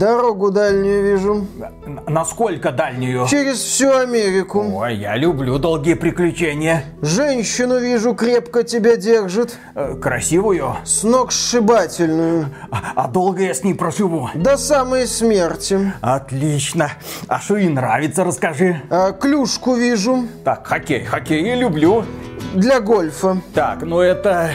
[0.00, 1.46] Дорогу дальнюю вижу.
[2.08, 3.26] Насколько дальнюю?
[3.28, 4.64] Через всю Америку.
[4.76, 6.84] Ой, я люблю долгие приключения.
[7.02, 9.58] Женщину вижу, крепко тебя держит.
[9.74, 10.74] Э, Красивую?
[10.84, 12.46] С ног сшибательную.
[12.70, 14.30] А, а долго я с ней проживу?
[14.34, 15.92] До самой смерти.
[16.00, 16.92] Отлично.
[17.28, 18.80] А что ей нравится, расскажи.
[18.88, 20.24] А, клюшку вижу.
[20.44, 21.04] Так, хоккей.
[21.04, 22.06] Хоккей я люблю.
[22.54, 23.36] Для гольфа.
[23.52, 24.48] Так, ну это...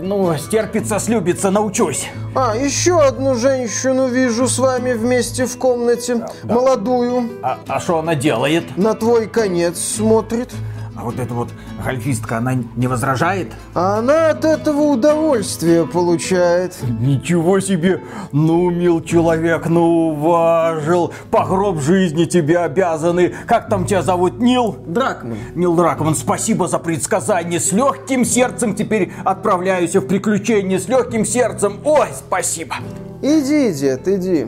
[0.00, 2.08] Ну, стерпится, слюбится, научусь.
[2.34, 6.26] А, еще одну женщину вижу с вами вместе в комнате.
[6.44, 7.30] Молодую.
[7.42, 8.76] А что она делает?
[8.76, 10.52] На твой конец смотрит.
[10.98, 11.50] А вот эта вот
[11.84, 13.52] гольфистка, она не возражает?
[13.72, 16.74] Она от этого удовольствие получает.
[16.98, 18.02] Ничего себе!
[18.32, 21.12] Ну, мил человек, ну, уважил.
[21.30, 23.32] По гроб жизни тебе обязаны.
[23.46, 24.76] Как там тебя зовут, Нил?
[24.88, 25.38] Дракман.
[25.54, 27.60] Нил Дракман, спасибо за предсказание.
[27.60, 30.80] С легким сердцем теперь отправляюсь в приключения.
[30.80, 31.78] С легким сердцем.
[31.84, 32.74] Ой, спасибо.
[33.22, 34.46] Иди, дед, иди.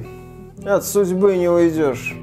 [0.65, 2.17] От судьбы не уйдешь.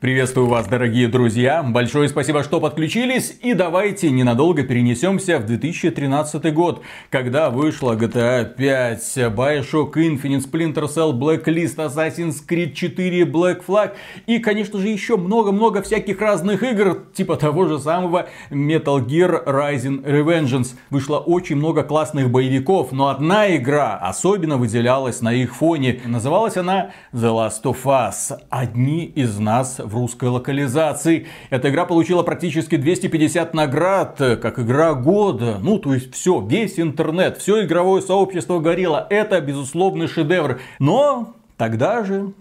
[0.00, 1.60] Приветствую вас, дорогие друзья.
[1.64, 3.36] Большое спасибо, что подключились.
[3.42, 11.12] И давайте ненадолго перенесемся в 2013 год, когда вышла GTA 5, Bioshock Infinite, Splinter Cell,
[11.18, 13.94] Blacklist, Assassin's Creed 4, Black Flag
[14.28, 20.04] и, конечно же, еще много-много всяких разных игр, типа того же самого Metal Gear Rising
[20.04, 20.76] Revengeance.
[20.90, 26.00] Вышло очень много классных боевиков, но одна игра особенно выделялась на их фоне.
[26.04, 28.38] Называлась она The Last of Us.
[28.48, 31.26] Одни из нас в русской локализации.
[31.50, 35.58] Эта игра получила практически 250 наград, э, как игра года.
[35.60, 39.06] Ну, то есть все, весь интернет, все игровое сообщество горело.
[39.10, 40.60] Это, безусловный шедевр.
[40.78, 42.32] Но тогда же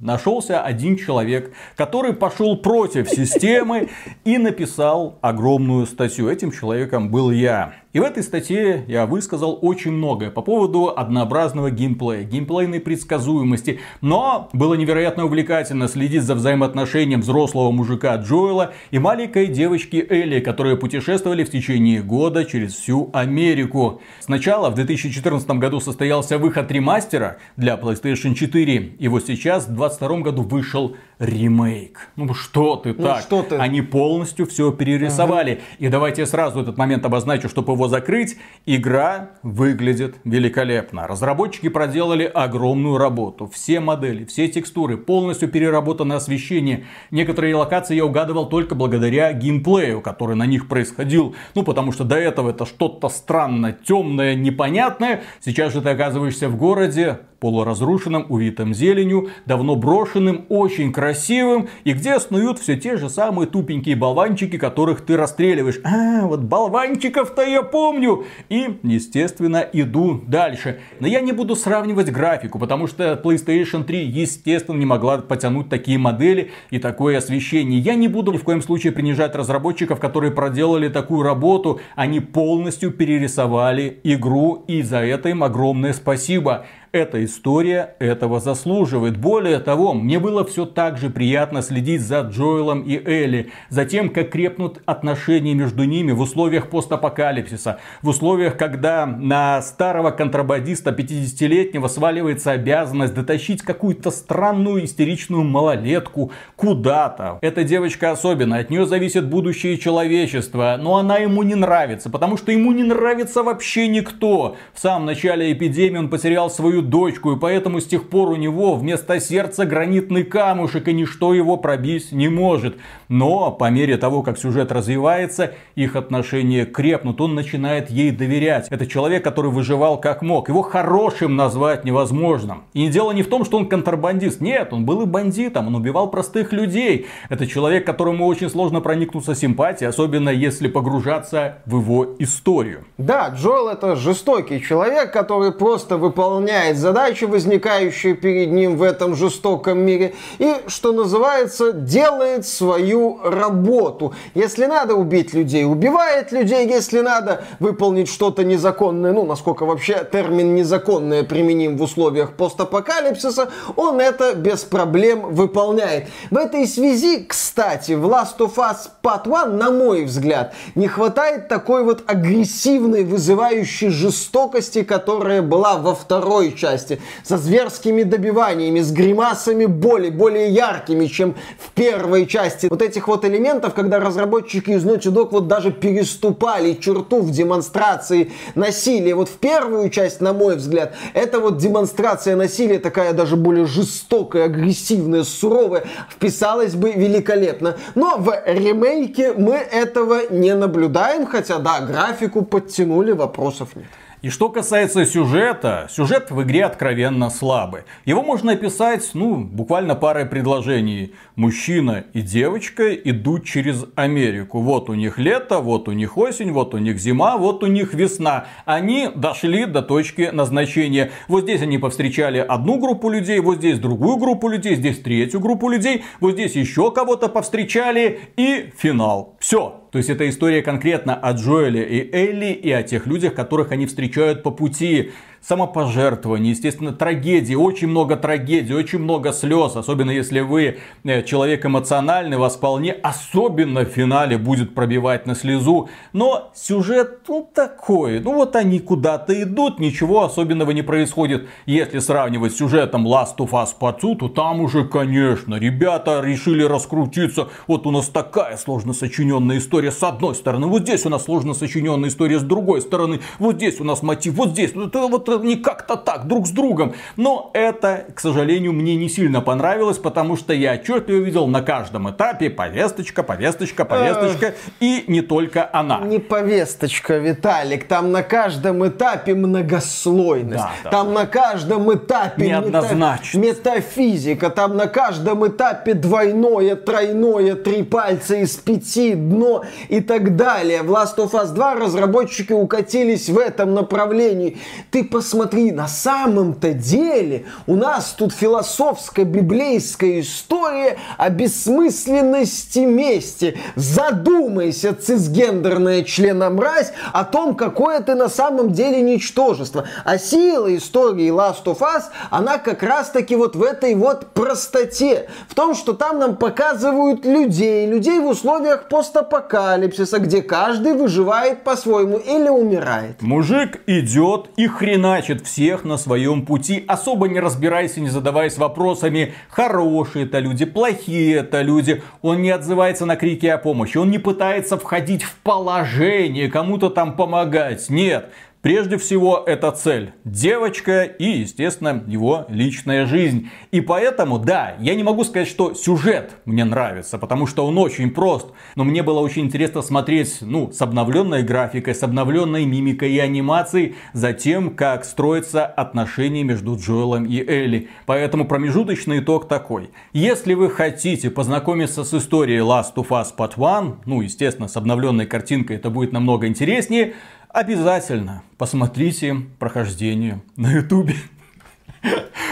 [0.00, 3.88] нашелся один человек, который пошел против системы
[4.24, 6.28] и написал огромную статью.
[6.28, 7.74] Этим человеком был я.
[7.92, 13.80] И в этой статье я высказал очень многое по поводу однообразного геймплея, геймплейной предсказуемости.
[14.00, 20.76] Но было невероятно увлекательно следить за взаимоотношением взрослого мужика Джоэла и маленькой девочки Элли, которые
[20.76, 24.00] путешествовали в течение года через всю Америку.
[24.20, 28.74] Сначала в 2014 году состоялся выход ремастера для PlayStation 4.
[29.00, 32.08] И вот сейчас в 2022 году вышел ремейк.
[32.14, 33.22] Ну что ты Ну, так?
[33.22, 33.56] что ты?
[33.56, 35.60] Они полностью все перерисовали.
[35.80, 38.36] И давайте я сразу этот момент обозначу, чтобы его закрыть.
[38.66, 41.06] Игра выглядит великолепно.
[41.06, 43.50] Разработчики проделали огромную работу.
[43.52, 46.84] Все модели, все текстуры, полностью переработано освещение.
[47.10, 51.34] Некоторые локации я угадывал только благодаря геймплею, который на них происходил.
[51.54, 55.22] Ну, потому что до этого это что-то странно, темное, непонятное.
[55.40, 62.20] Сейчас же ты оказываешься в городе, полуразрушенном, увитым зеленью, давно брошенным, очень красивым, и где
[62.20, 65.80] снуют все те же самые тупенькие болванчики, которых ты расстреливаешь.
[65.84, 68.24] А, вот болванчиков-то я помню.
[68.48, 70.80] И, естественно, иду дальше.
[71.00, 75.98] Но я не буду сравнивать графику, потому что PlayStation 3, естественно, не могла потянуть такие
[75.98, 77.80] модели и такое освещение.
[77.80, 81.80] Я не буду ни в коем случае принижать разработчиков, которые проделали такую работу.
[81.96, 86.66] Они полностью перерисовали игру, и за это им огромное спасибо.
[86.92, 89.16] Эта история этого заслуживает.
[89.16, 94.08] Более того, мне было все так же приятно следить за Джоэлом и Элли, за тем,
[94.08, 101.86] как крепнут отношения между ними в условиях постапокалипсиса, в условиях, когда на старого контрабандиста 50-летнего
[101.86, 107.38] сваливается обязанность дотащить какую-то странную истеричную малолетку куда-то.
[107.40, 112.50] Эта девочка особенная, от нее зависит будущее человечества, но она ему не нравится, потому что
[112.50, 114.56] ему не нравится вообще никто.
[114.74, 118.74] В самом начале эпидемии он потерял свою дочку, и поэтому с тех пор у него
[118.74, 122.76] вместо сердца гранитный камушек, и ничто его пробить не может.
[123.08, 128.68] Но по мере того, как сюжет развивается, их отношения крепнут, он начинает ей доверять.
[128.70, 130.48] Это человек, который выживал как мог.
[130.48, 132.58] Его хорошим назвать невозможно.
[132.72, 134.40] И дело не в том, что он контрабандист.
[134.40, 137.06] Нет, он был и бандитом, он убивал простых людей.
[137.28, 142.84] Это человек, которому очень сложно проникнуться симпатией, особенно если погружаться в его историю.
[142.98, 149.78] Да, Джоэл это жестокий человек, который просто выполняет задачи, возникающие перед ним в этом жестоком
[149.80, 154.14] мире, и, что называется, делает свою работу.
[154.34, 160.54] Если надо убить людей, убивает людей, если надо выполнить что-то незаконное, ну, насколько вообще термин
[160.54, 166.08] незаконное применим в условиях постапокалипсиса, он это без проблем выполняет.
[166.30, 171.48] В этой связи, кстати, в Last of Us Part 1, на мой взгляд, не хватает
[171.48, 179.66] такой вот агрессивной, вызывающей жестокости, которая была во второй части, со зверскими добиваниями, с гримасами
[179.66, 182.66] боли, более яркими, чем в первой части.
[182.70, 188.32] Вот этих вот элементов, когда разработчики из Naughty Dog вот даже переступали черту в демонстрации
[188.54, 189.14] насилия.
[189.14, 194.44] Вот в первую часть, на мой взгляд, это вот демонстрация насилия такая даже более жестокая,
[194.44, 197.76] агрессивная, суровая, вписалась бы великолепно.
[197.94, 203.86] Но в ремейке мы этого не наблюдаем, хотя да, графику подтянули, вопросов нет.
[204.22, 207.84] И что касается сюжета, сюжет в игре откровенно слабый.
[208.04, 211.14] Его можно описать, ну, буквально парой предложений.
[211.36, 214.60] Мужчина и девочка идут через Америку.
[214.60, 217.94] Вот у них лето, вот у них осень, вот у них зима, вот у них
[217.94, 218.44] весна.
[218.66, 221.12] Они дошли до точки назначения.
[221.26, 225.70] Вот здесь они повстречали одну группу людей, вот здесь другую группу людей, здесь третью группу
[225.70, 229.36] людей, вот здесь еще кого-то повстречали и финал.
[229.40, 233.72] Все, то есть это история конкретно о Джоэле и Элли и о тех людях, которых
[233.72, 240.40] они встречают по пути самопожертвование, естественно, трагедии, очень много трагедий, очень много слез, особенно если
[240.40, 247.22] вы э, человек эмоциональный, вас вполне, особенно в финале будет пробивать на слезу, но сюжет,
[247.26, 251.48] ну, такой, ну, вот они куда-то идут, ничего особенного не происходит.
[251.64, 256.62] Если сравнивать с сюжетом Last of Us Part 2, то там уже, конечно, ребята решили
[256.64, 261.24] раскрутиться, вот у нас такая сложно сочиненная история с одной стороны, вот здесь у нас
[261.24, 265.29] сложно сочиненная история с другой стороны, вот здесь у нас мотив, вот здесь, вот, вот
[265.38, 266.94] не как-то так, друг с другом.
[267.16, 272.10] Но это, к сожалению, мне не сильно понравилось, потому что я отчетливо видел на каждом
[272.10, 276.00] этапе повесточка, повесточка, повесточка, и не только она.
[276.00, 280.90] Не повесточка, Виталик, там на каждом этапе многослойность, да, да.
[280.90, 283.38] там на каждом этапе Неоднозначно.
[283.38, 290.82] метафизика, там на каждом этапе двойное, тройное, три пальца из пяти, дно и так далее.
[290.82, 294.58] В Last of Us 2 разработчики укатились в этом направлении.
[294.90, 303.58] Ты по посмотри, на самом-то деле у нас тут философская библейская история о бессмысленности мести.
[303.76, 309.86] Задумайся, цисгендерная члена мразь, о том, какое ты на самом деле ничтожество.
[310.06, 315.28] А сила истории Last of Us, она как раз-таки вот в этой вот простоте.
[315.50, 322.16] В том, что там нам показывают людей, людей в условиях постапокалипсиса, где каждый выживает по-своему
[322.16, 323.20] или умирает.
[323.20, 328.58] Мужик идет и хрена хреначит всех на своем пути, особо не разбираясь и не задаваясь
[328.58, 332.02] вопросами, хорошие это люди, плохие это люди.
[332.22, 337.16] Он не отзывается на крики о помощи, он не пытается входить в положение, кому-то там
[337.16, 337.90] помогать.
[337.90, 338.30] Нет,
[338.62, 340.12] Прежде всего, это цель.
[340.24, 343.48] Девочка и, естественно, его личная жизнь.
[343.70, 348.10] И поэтому, да, я не могу сказать, что сюжет мне нравится, потому что он очень
[348.10, 348.48] прост.
[348.76, 353.94] Но мне было очень интересно смотреть, ну, с обновленной графикой, с обновленной мимикой и анимацией,
[354.12, 357.88] за тем, как строятся отношения между Джоэлом и Элли.
[358.04, 359.88] Поэтому промежуточный итог такой.
[360.12, 365.24] Если вы хотите познакомиться с историей Last of Us Part 1, ну, естественно, с обновленной
[365.24, 367.14] картинкой это будет намного интереснее,
[367.52, 371.16] обязательно посмотрите прохождение на ютубе.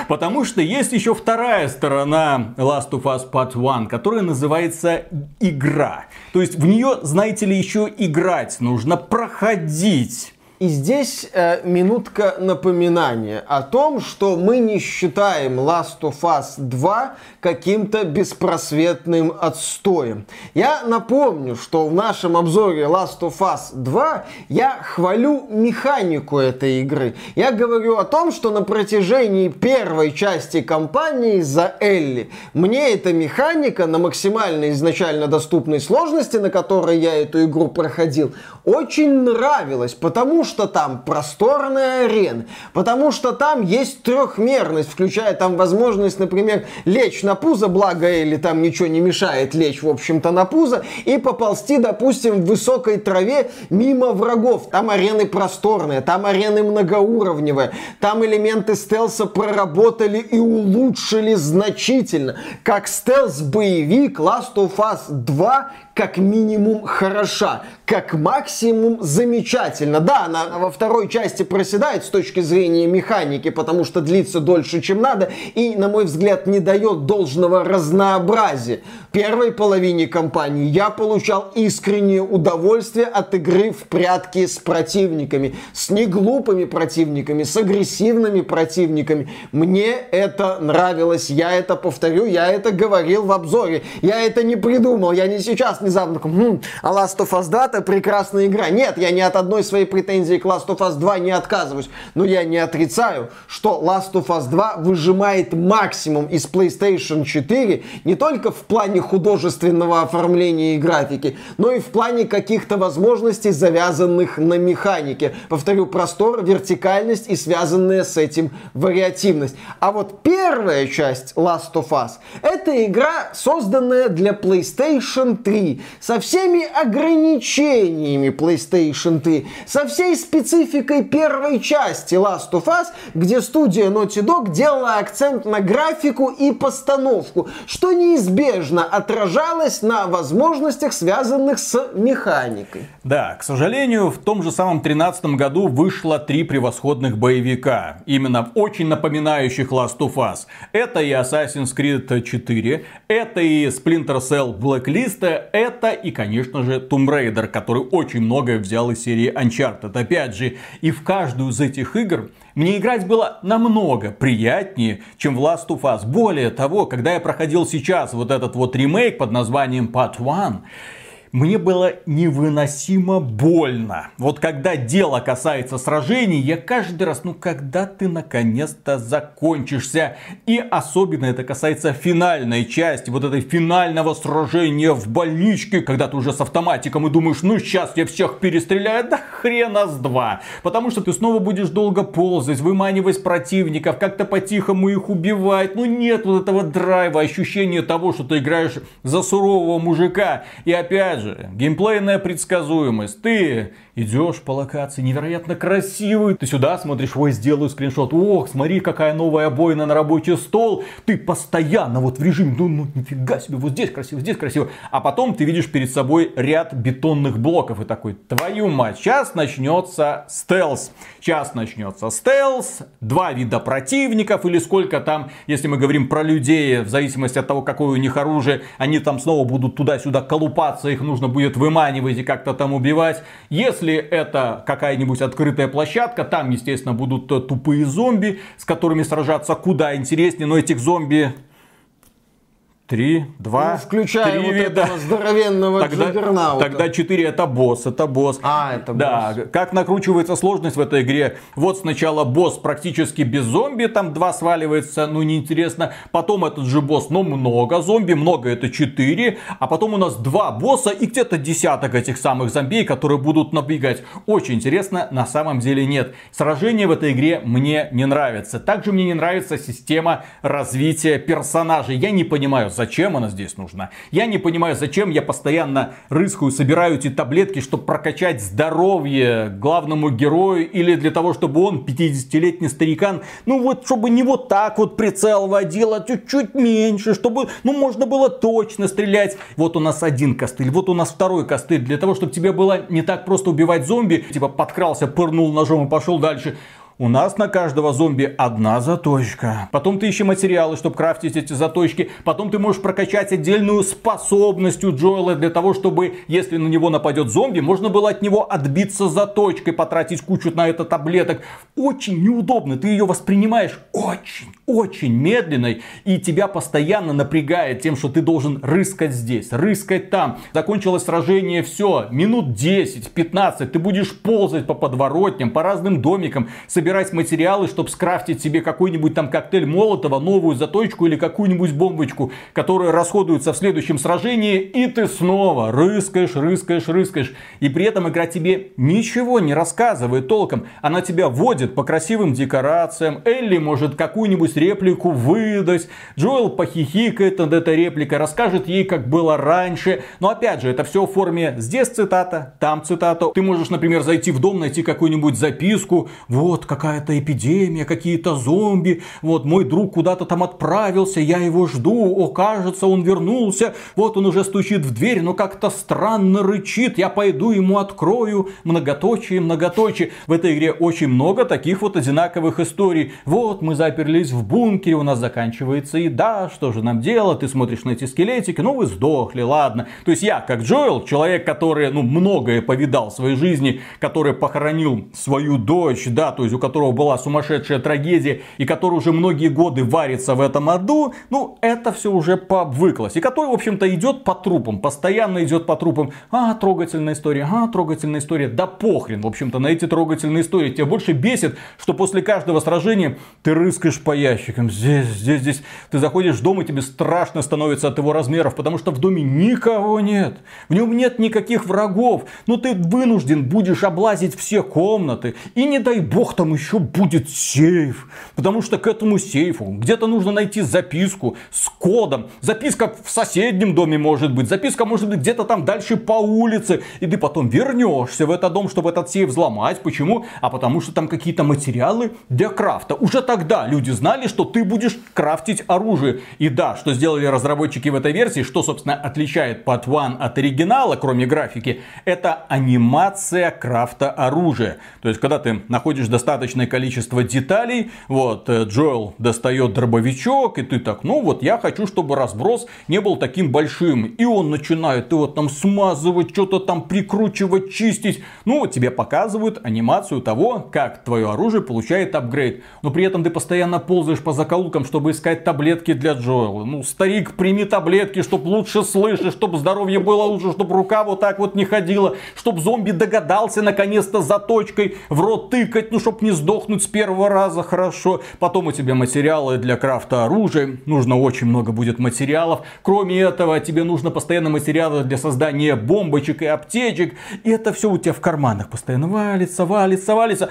[0.08, 5.04] Потому что есть еще вторая сторона Last of Us Part 1, которая называется
[5.40, 6.06] игра.
[6.32, 10.34] То есть в нее, знаете ли, еще играть нужно, проходить.
[10.58, 17.14] И здесь э, минутка напоминания о том, что мы не считаем Last of Us 2
[17.38, 20.26] каким-то беспросветным отстоем.
[20.54, 27.14] Я напомню, что в нашем обзоре Last of Us 2 я хвалю механику этой игры.
[27.36, 33.86] Я говорю о том, что на протяжении первой части кампании за Элли мне эта механика
[33.86, 38.34] на максимально изначально доступной сложности, на которой я эту игру проходил,
[38.64, 46.18] очень нравилась, потому что там просторная арена, потому что там есть трехмерность, включая там возможность,
[46.18, 50.84] например, лечь на пузо, благо или там ничего не мешает лечь, в общем-то, на пузо,
[51.04, 54.70] и поползти, допустим, в высокой траве мимо врагов.
[54.70, 62.36] Там арены просторные, там арены многоуровневые, там элементы стелса проработали и улучшили значительно.
[62.64, 69.98] Как стелс-боевик Last of Us 2 как минимум хороша, как максимум замечательно.
[69.98, 75.02] Да, она во второй части проседает с точки зрения механики, потому что длится дольше, чем
[75.02, 78.82] надо, и, на мой взгляд, не дает должного разнообразия.
[79.18, 86.66] Первой половине кампании я получал искреннее удовольствие от игры в прятки с противниками, с неглупыми
[86.66, 89.28] противниками, с агрессивными противниками.
[89.50, 95.10] Мне это нравилось, я это повторю, я это говорил в обзоре, я это не придумал,
[95.10, 98.70] я не сейчас внезапно хм, а Last of Us 2 это прекрасная игра.
[98.70, 102.24] Нет, я ни от одной своей претензии к Last of Us 2 не отказываюсь, но
[102.24, 108.52] я не отрицаю, что Last of Us 2 выжимает максимум из PlayStation 4 не только
[108.52, 115.34] в плане художественного оформления и графики, но и в плане каких-то возможностей, завязанных на механике.
[115.48, 119.56] Повторю, простор, вертикальность и связанная с этим вариативность.
[119.80, 122.12] А вот первая часть Last of Us
[122.42, 131.60] это игра, созданная для PlayStation 3 со всеми ограничениями PlayStation 3, со всей спецификой первой
[131.60, 137.92] части Last of Us, где студия Naughty Dog делала акцент на графику и постановку, что
[137.92, 142.86] неизбежно отражалось на возможностях, связанных с механикой.
[143.04, 148.88] Да, к сожалению, в том же самом 2013 году вышло три превосходных боевика, именно очень
[148.88, 150.46] напоминающих Last of Us.
[150.72, 157.06] Это и Assassin's Creed 4, это и Splinter Cell Blacklist, это и, конечно же, Tomb
[157.06, 159.98] Raider, который очень многое взял из серии Uncharted.
[159.98, 165.38] Опять же, и в каждую из этих игр мне играть было намного приятнее, чем в
[165.38, 166.04] Last of Us.
[166.04, 170.62] Более того, когда я проходил сейчас вот этот вот ремейк под названием Part 1,
[171.32, 174.08] мне было невыносимо больно.
[174.18, 180.16] Вот когда дело касается сражений, я каждый раз, ну когда ты наконец-то закончишься.
[180.46, 186.32] И особенно это касается финальной части, вот этой финального сражения в больничке, когда ты уже
[186.32, 190.40] с автоматиком и думаешь, ну сейчас я всех перестреляю, да хрена с два.
[190.62, 195.76] Потому что ты снова будешь долго ползать, выманивать противников, как-то по-тихому их убивать.
[195.76, 200.44] Ну нет вот этого драйва, ощущения того, что ты играешь за сурового мужика.
[200.64, 203.22] И опять опять же, геймплейная предсказуемость.
[203.22, 206.34] Ты идешь по локации, невероятно красивый.
[206.34, 208.14] Ты сюда смотришь, ой, сделаю скриншот.
[208.14, 210.84] Ох, смотри, какая новая обоина на рабочий стол.
[211.04, 214.68] Ты постоянно вот в режиме, ну, ну нифига себе, вот здесь красиво, здесь красиво.
[214.90, 220.26] А потом ты видишь перед собой ряд бетонных блоков и такой, твою мать, сейчас начнется
[220.28, 220.92] стелс.
[221.20, 226.88] Сейчас начнется стелс, два вида противников или сколько там, если мы говорим про людей, в
[226.88, 231.28] зависимости от того, какое у них оружие, они там снова будут туда-сюда колупаться, их нужно
[231.28, 233.22] будет выманивать и как-то там убивать.
[233.50, 240.46] Если это какая-нибудь открытая площадка, там, естественно, будут тупые зомби, с которыми сражаться куда интереснее,
[240.46, 241.34] но этих зомби
[242.88, 244.80] Три, два, ну, включая три вот вида.
[244.80, 248.40] этого здоровенного тогда, Тогда четыре это босс, это босс.
[248.42, 248.98] А, это босс.
[248.98, 251.36] Да, как накручивается сложность в этой игре.
[251.54, 255.92] Вот сначала босс практически без зомби, там два сваливается, ну неинтересно.
[256.12, 259.36] Потом этот же босс, но много зомби, много это четыре.
[259.58, 264.02] А потом у нас два босса и где-то десяток этих самых зомби, которые будут набегать.
[264.24, 266.14] Очень интересно, на самом деле нет.
[266.30, 268.58] Сражение в этой игре мне не нравится.
[268.58, 271.98] Также мне не нравится система развития персонажей.
[271.98, 273.90] Я не понимаю, Зачем она здесь нужна?
[274.12, 280.70] Я не понимаю, зачем я постоянно рыскаю, собираю эти таблетки, чтобы прокачать здоровье главному герою
[280.70, 285.48] или для того, чтобы он, 50-летний старикан, ну вот, чтобы не вот так вот прицел
[285.48, 289.36] водил, а чуть-чуть меньше, чтобы, ну, можно было точно стрелять.
[289.56, 292.86] Вот у нас один костыль, вот у нас второй костыль, для того, чтобы тебе было
[292.88, 296.56] не так просто убивать зомби, типа подкрался, пырнул ножом и пошел дальше.
[297.00, 299.68] У нас на каждого зомби одна заточка.
[299.70, 302.10] Потом ты ищи материалы, чтобы крафтить эти заточки.
[302.24, 307.28] Потом ты можешь прокачать отдельную способность у Джоэла для того, чтобы, если на него нападет
[307.28, 311.42] зомби, можно было от него отбиться заточкой, потратить кучу на это таблеток.
[311.76, 312.76] Очень неудобно.
[312.76, 315.82] Ты ее воспринимаешь очень, очень медленной.
[316.04, 320.38] И тебя постоянно напрягает тем, что ты должен рыскать здесь, рыскать там.
[320.52, 323.66] Закончилось сражение, все, минут 10-15.
[323.66, 329.12] Ты будешь ползать по подворотням, по разным домикам, собирать собирать материалы, чтобы скрафтить себе какой-нибудь
[329.12, 335.06] там коктейль Молотова, новую заточку или какую-нибудь бомбочку, которая расходуется в следующем сражении, и ты
[335.06, 337.34] снова рыскаешь, рыскаешь, рыскаешь.
[337.60, 340.64] И при этом игра тебе ничего не рассказывает толком.
[340.80, 343.20] Она тебя водит по красивым декорациям.
[343.26, 345.88] Элли может какую-нибудь реплику выдать.
[346.18, 350.04] Джоэл похихикает над этой репликой, расскажет ей, как было раньше.
[350.20, 353.26] Но опять же, это все в форме здесь цитата, там цитата.
[353.34, 356.08] Ты можешь, например, зайти в дом, найти какую-нибудь записку.
[356.28, 362.14] Вот, как какая-то эпидемия, какие-то зомби, вот мой друг куда-то там отправился, я его жду,
[362.16, 367.08] о, кажется, он вернулся, вот он уже стучит в дверь, но как-то странно рычит, я
[367.08, 370.12] пойду ему открою, многоточие, многоточие.
[370.26, 373.12] В этой игре очень много таких вот одинаковых историй.
[373.24, 377.40] Вот мы заперлись в бункере, у нас заканчивается еда, что же нам делать?
[377.40, 379.88] Ты смотришь на эти скелетики, ну вы сдохли, ладно.
[380.04, 385.08] То есть я, как Джоэл, человек, который, ну, многое повидал в своей жизни, который похоронил
[385.12, 389.84] свою дочь, да, то есть у которого была сумасшедшая трагедия, и который уже многие годы
[389.84, 393.16] варится в этом аду, ну, это все уже пообвыклось.
[393.16, 396.12] И который, в общем-то, идет по трупам, постоянно идет по трупам.
[396.30, 398.48] А, трогательная история, а, трогательная история.
[398.48, 400.70] Да похрен, в общем-то, на эти трогательные истории.
[400.70, 404.70] Тебя больше бесит, что после каждого сражения ты рыскаешь по ящикам.
[404.70, 405.62] Здесь, здесь, здесь.
[405.90, 409.22] Ты заходишь в дом, и тебе страшно становится от его размеров, потому что в доме
[409.22, 410.38] никого нет.
[410.68, 412.24] В нем нет никаких врагов.
[412.46, 415.34] Но ты вынужден будешь облазить все комнаты.
[415.54, 418.08] И не дай бог там еще будет сейф.
[418.34, 422.28] Потому что к этому сейфу где-то нужно найти записку с кодом.
[422.40, 424.48] Записка в соседнем доме может быть.
[424.48, 426.82] Записка может быть где-то там дальше по улице.
[427.00, 429.82] И ты потом вернешься в этот дом, чтобы этот сейф взломать.
[429.82, 430.26] Почему?
[430.40, 432.94] А потому что там какие-то материалы для крафта.
[432.94, 436.20] Уже тогда люди знали, что ты будешь крафтить оружие.
[436.38, 440.96] И да, что сделали разработчики в этой версии, что, собственно, отличает Part One от оригинала,
[440.96, 444.78] кроме графики, это анимация крафта оружия.
[445.02, 446.08] То есть, когда ты находишь
[446.48, 451.86] достаточное количество деталей, вот, э, Джоэл достает дробовичок, и ты так, ну вот, я хочу,
[451.86, 454.06] чтобы разброс не был таким большим.
[454.06, 458.22] И он начинает его там смазывать, что-то там прикручивать, чистить.
[458.44, 462.62] Ну, тебе показывают анимацию того, как твое оружие получает апгрейд.
[462.82, 466.64] Но при этом ты постоянно ползаешь по закоулкам, чтобы искать таблетки для Джоэла.
[466.64, 471.38] Ну, старик, прими таблетки, чтобы лучше слышать, чтобы здоровье было лучше, чтобы рука вот так
[471.38, 476.27] вот не ходила, чтобы зомби догадался наконец-то за точкой в рот тыкать, ну, чтобы не
[476.30, 478.22] сдохнуть с первого раза хорошо.
[478.38, 480.78] Потом у тебя материалы для крафта оружия.
[480.86, 482.60] Нужно очень много будет материалов.
[482.82, 487.14] Кроме этого, тебе нужно постоянно материалы для создания бомбочек и аптечек.
[487.44, 490.50] И это все у тебя в карманах постоянно валится, валится, валится.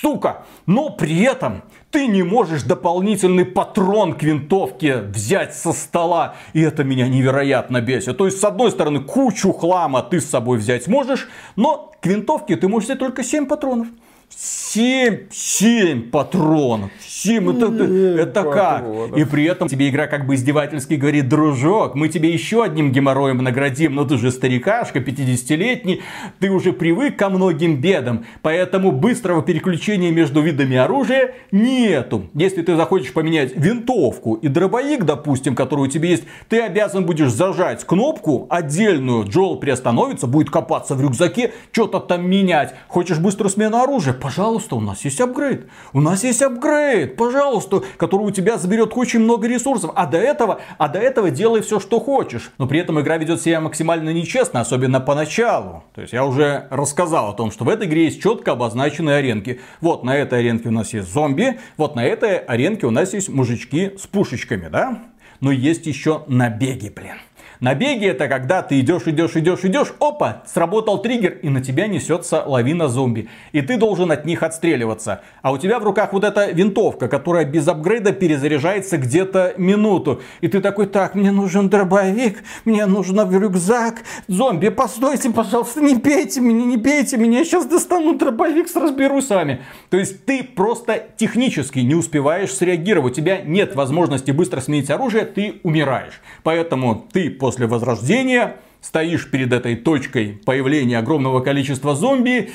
[0.00, 0.44] Сука!
[0.66, 6.34] Но при этом ты не можешь дополнительный патрон к винтовке взять со стола.
[6.52, 8.16] И это меня невероятно бесит.
[8.18, 12.56] То есть, с одной стороны, кучу хлама ты с собой взять можешь, но к винтовке
[12.56, 13.88] ты можешь взять только 7 патронов.
[14.30, 16.90] 7, 7 патронов.
[17.00, 18.84] 7, это, это, это как?
[19.16, 23.38] И при этом тебе игра как бы издевательски говорит, дружок, мы тебе еще одним геморроем
[23.38, 26.02] наградим, но ты же старикашка, 50-летний,
[26.38, 32.28] ты уже привык ко многим бедам, поэтому быстрого переключения между видами оружия нету.
[32.34, 37.32] Если ты захочешь поменять винтовку и дробовик, допустим, который у тебя есть, ты обязан будешь
[37.32, 42.74] зажать кнопку отдельную, Джоэл приостановится, будет копаться в рюкзаке, что-то там менять.
[42.86, 44.14] Хочешь быструю смену оружия?
[44.20, 45.68] Пожалуйста, у нас есть апгрейд.
[45.92, 49.92] У нас есть апгрейд, пожалуйста, который у тебя заберет очень много ресурсов.
[49.94, 52.50] А до этого, а до этого делай все, что хочешь.
[52.58, 55.84] Но при этом игра ведет себя максимально нечестно, особенно поначалу.
[55.94, 59.60] То есть я уже рассказал о том, что в этой игре есть четко обозначенные аренки.
[59.80, 63.28] Вот на этой аренке у нас есть зомби, вот на этой аренке у нас есть
[63.28, 65.02] мужички с пушечками, да?
[65.40, 67.16] Но есть еще набеги, блин.
[67.60, 72.44] Набеги это когда ты идешь, идешь, идешь, идешь, опа, сработал триггер и на тебя несется
[72.46, 73.28] лавина зомби.
[73.50, 75.22] И ты должен от них отстреливаться.
[75.42, 80.22] А у тебя в руках вот эта винтовка, которая без апгрейда перезаряжается где-то минуту.
[80.40, 84.04] И ты такой, так, мне нужен дробовик, мне нужен рюкзак.
[84.28, 89.30] Зомби, постойте, пожалуйста, не пейте меня, не пейте меня, я сейчас достану дробовик, разберусь с
[89.30, 89.62] вами.
[89.90, 93.14] То есть ты просто технически не успеваешь среагировать.
[93.14, 96.20] У тебя нет возможности быстро сменить оружие, ты умираешь.
[96.44, 102.50] Поэтому ты после после возрождения, стоишь перед этой точкой появления огромного количества зомби,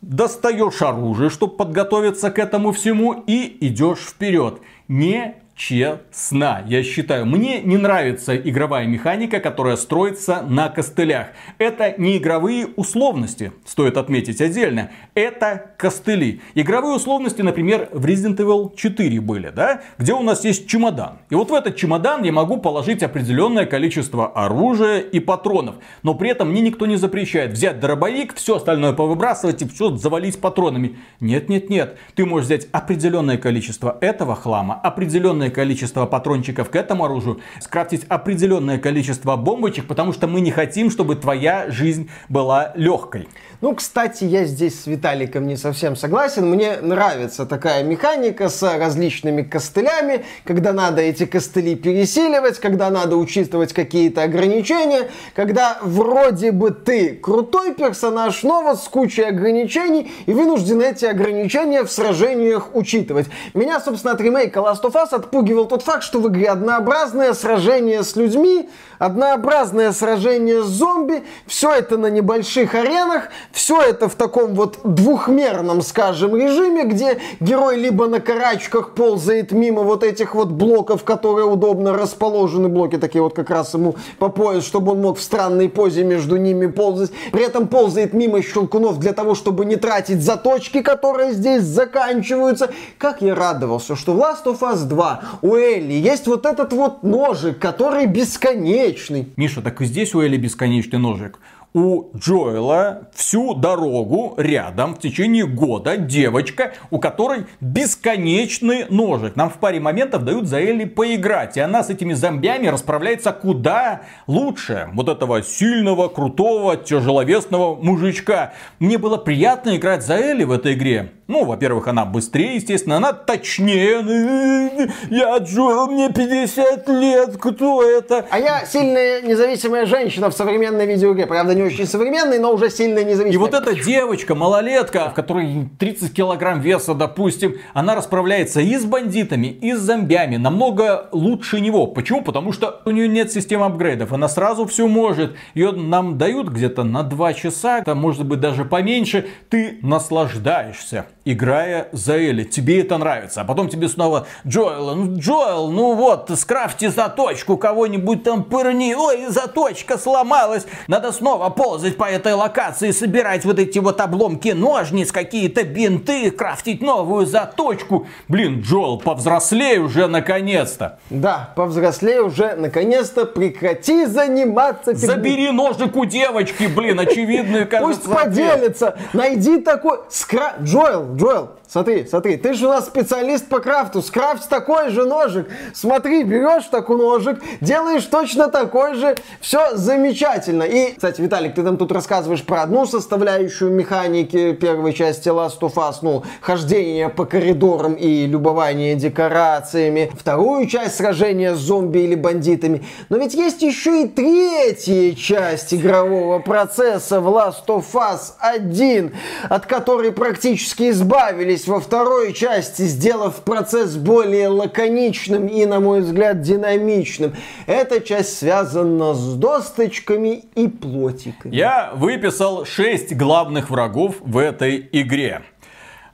[0.00, 4.62] достаешь оружие, чтобы подготовиться к этому всему и идешь вперед.
[4.88, 7.26] Не честно, я считаю.
[7.26, 11.28] Мне не нравится игровая механика, которая строится на костылях.
[11.58, 14.90] Это не игровые условности, стоит отметить отдельно.
[15.14, 16.40] Это костыли.
[16.54, 19.82] Игровые условности, например, в Resident Evil 4 были, да?
[19.98, 21.18] Где у нас есть чемодан.
[21.28, 25.74] И вот в этот чемодан я могу положить определенное количество оружия и патронов.
[26.02, 30.40] Но при этом мне никто не запрещает взять дробовик, все остальное повыбрасывать и все завалить
[30.40, 30.96] патронами.
[31.20, 31.98] Нет, нет, нет.
[32.14, 38.04] Ты можешь взять определенное количество этого хлама, определенное определенное количество патрончиков к этому оружию, скрафтить
[38.08, 43.28] определенное количество бомбочек, потому что мы не хотим, чтобы твоя жизнь была легкой.
[43.62, 46.48] Ну, кстати, я здесь с Виталиком не совсем согласен.
[46.48, 53.74] Мне нравится такая механика с различными костылями, когда надо эти костыли пересиливать, когда надо учитывать
[53.74, 60.80] какие-то ограничения, когда вроде бы ты крутой персонаж, но вот с кучей ограничений, и вынужден
[60.80, 63.26] эти ограничения в сражениях учитывать.
[63.52, 68.04] Меня, собственно, от ремейка Last of Us отпугивал тот факт, что в игре однообразное сражение
[68.04, 74.54] с людьми, однообразное сражение с зомби, все это на небольших аренах, все это в таком
[74.54, 81.04] вот двухмерном, скажем, режиме, где герой либо на карачках ползает мимо вот этих вот блоков,
[81.04, 85.22] которые удобно расположены, блоки такие вот как раз ему по пояс, чтобы он мог в
[85.22, 90.22] странной позе между ними ползать, при этом ползает мимо щелкунов для того, чтобы не тратить
[90.22, 92.70] заточки, которые здесь заканчиваются.
[92.98, 97.02] Как я радовался, что в Last of Us 2 у Элли есть вот этот вот
[97.02, 99.32] ножик, который бесконечный.
[99.36, 101.38] Миша, так и здесь у Элли бесконечный ножик
[101.72, 109.36] у Джоэла всю дорогу рядом в течение года девочка, у которой бесконечный ножик.
[109.36, 114.02] Нам в паре моментов дают за Элли поиграть, и она с этими зомбями расправляется куда
[114.26, 118.52] лучше вот этого сильного, крутого, тяжеловесного мужичка.
[118.78, 121.12] Мне было приятно играть за Элли в этой игре.
[121.30, 124.90] Ну, во-первых, она быстрее, естественно, она точнее.
[125.10, 128.26] Я Джоэл, мне 50 лет, кто это?
[128.32, 131.28] А я сильная независимая женщина в современной видеоигре.
[131.28, 133.32] Правда, не очень современной, но уже сильная независимая.
[133.32, 138.84] И вот эта девочка, малолетка, в которой 30 килограмм веса, допустим, она расправляется и с
[138.84, 141.86] бандитами, и с зомбями намного лучше него.
[141.86, 142.22] Почему?
[142.22, 144.12] Потому что у нее нет системы апгрейдов.
[144.12, 145.36] Она сразу все может.
[145.54, 149.28] Ее нам дают где-то на 2 часа, там может быть даже поменьше.
[149.48, 152.44] Ты наслаждаешься играя за Элли.
[152.44, 153.40] Тебе это нравится.
[153.40, 158.94] А потом тебе снова Джоэл, ну Джоэл, ну вот, скрафти заточку, кого-нибудь там пырни.
[158.94, 160.66] Ой, заточка сломалась.
[160.88, 166.82] Надо снова ползать по этой локации, собирать вот эти вот обломки ножниц, какие-то бинты, крафтить
[166.82, 168.06] новую заточку.
[168.28, 170.98] Блин, Джоэл, повзрослей уже наконец-то.
[171.10, 173.26] Да, повзрослей уже наконец-то.
[173.26, 174.94] Прекрати заниматься.
[174.94, 176.98] Забери ножик у девочки, блин,
[177.70, 177.80] кажется.
[177.80, 178.98] Пусть поделится.
[179.12, 180.00] Найди такой...
[180.10, 180.54] Скра...
[180.62, 185.48] Джоэл, Джоэл, смотри, смотри, ты же у нас специалист по крафту, скрафт такой же ножик.
[185.74, 190.62] Смотри, берешь такой ножик, делаешь точно такой же, все замечательно.
[190.62, 195.74] И, кстати, Виталик, ты там тут рассказываешь про одну составляющую механики первой части Last of
[195.74, 200.10] Us, ну, хождение по коридорам и любование декорациями.
[200.18, 202.82] Вторую часть сражения с зомби или бандитами.
[203.10, 209.14] Но ведь есть еще и третья часть игрового процесса в Last of Us 1,
[209.50, 216.42] от которой практически избавились во второй части, сделав процесс более лаконичным и, на мой взгляд,
[216.42, 217.34] динамичным.
[217.66, 221.54] Эта часть связана с досточками и плотиками.
[221.54, 225.42] Я выписал 6 главных врагов в этой игре.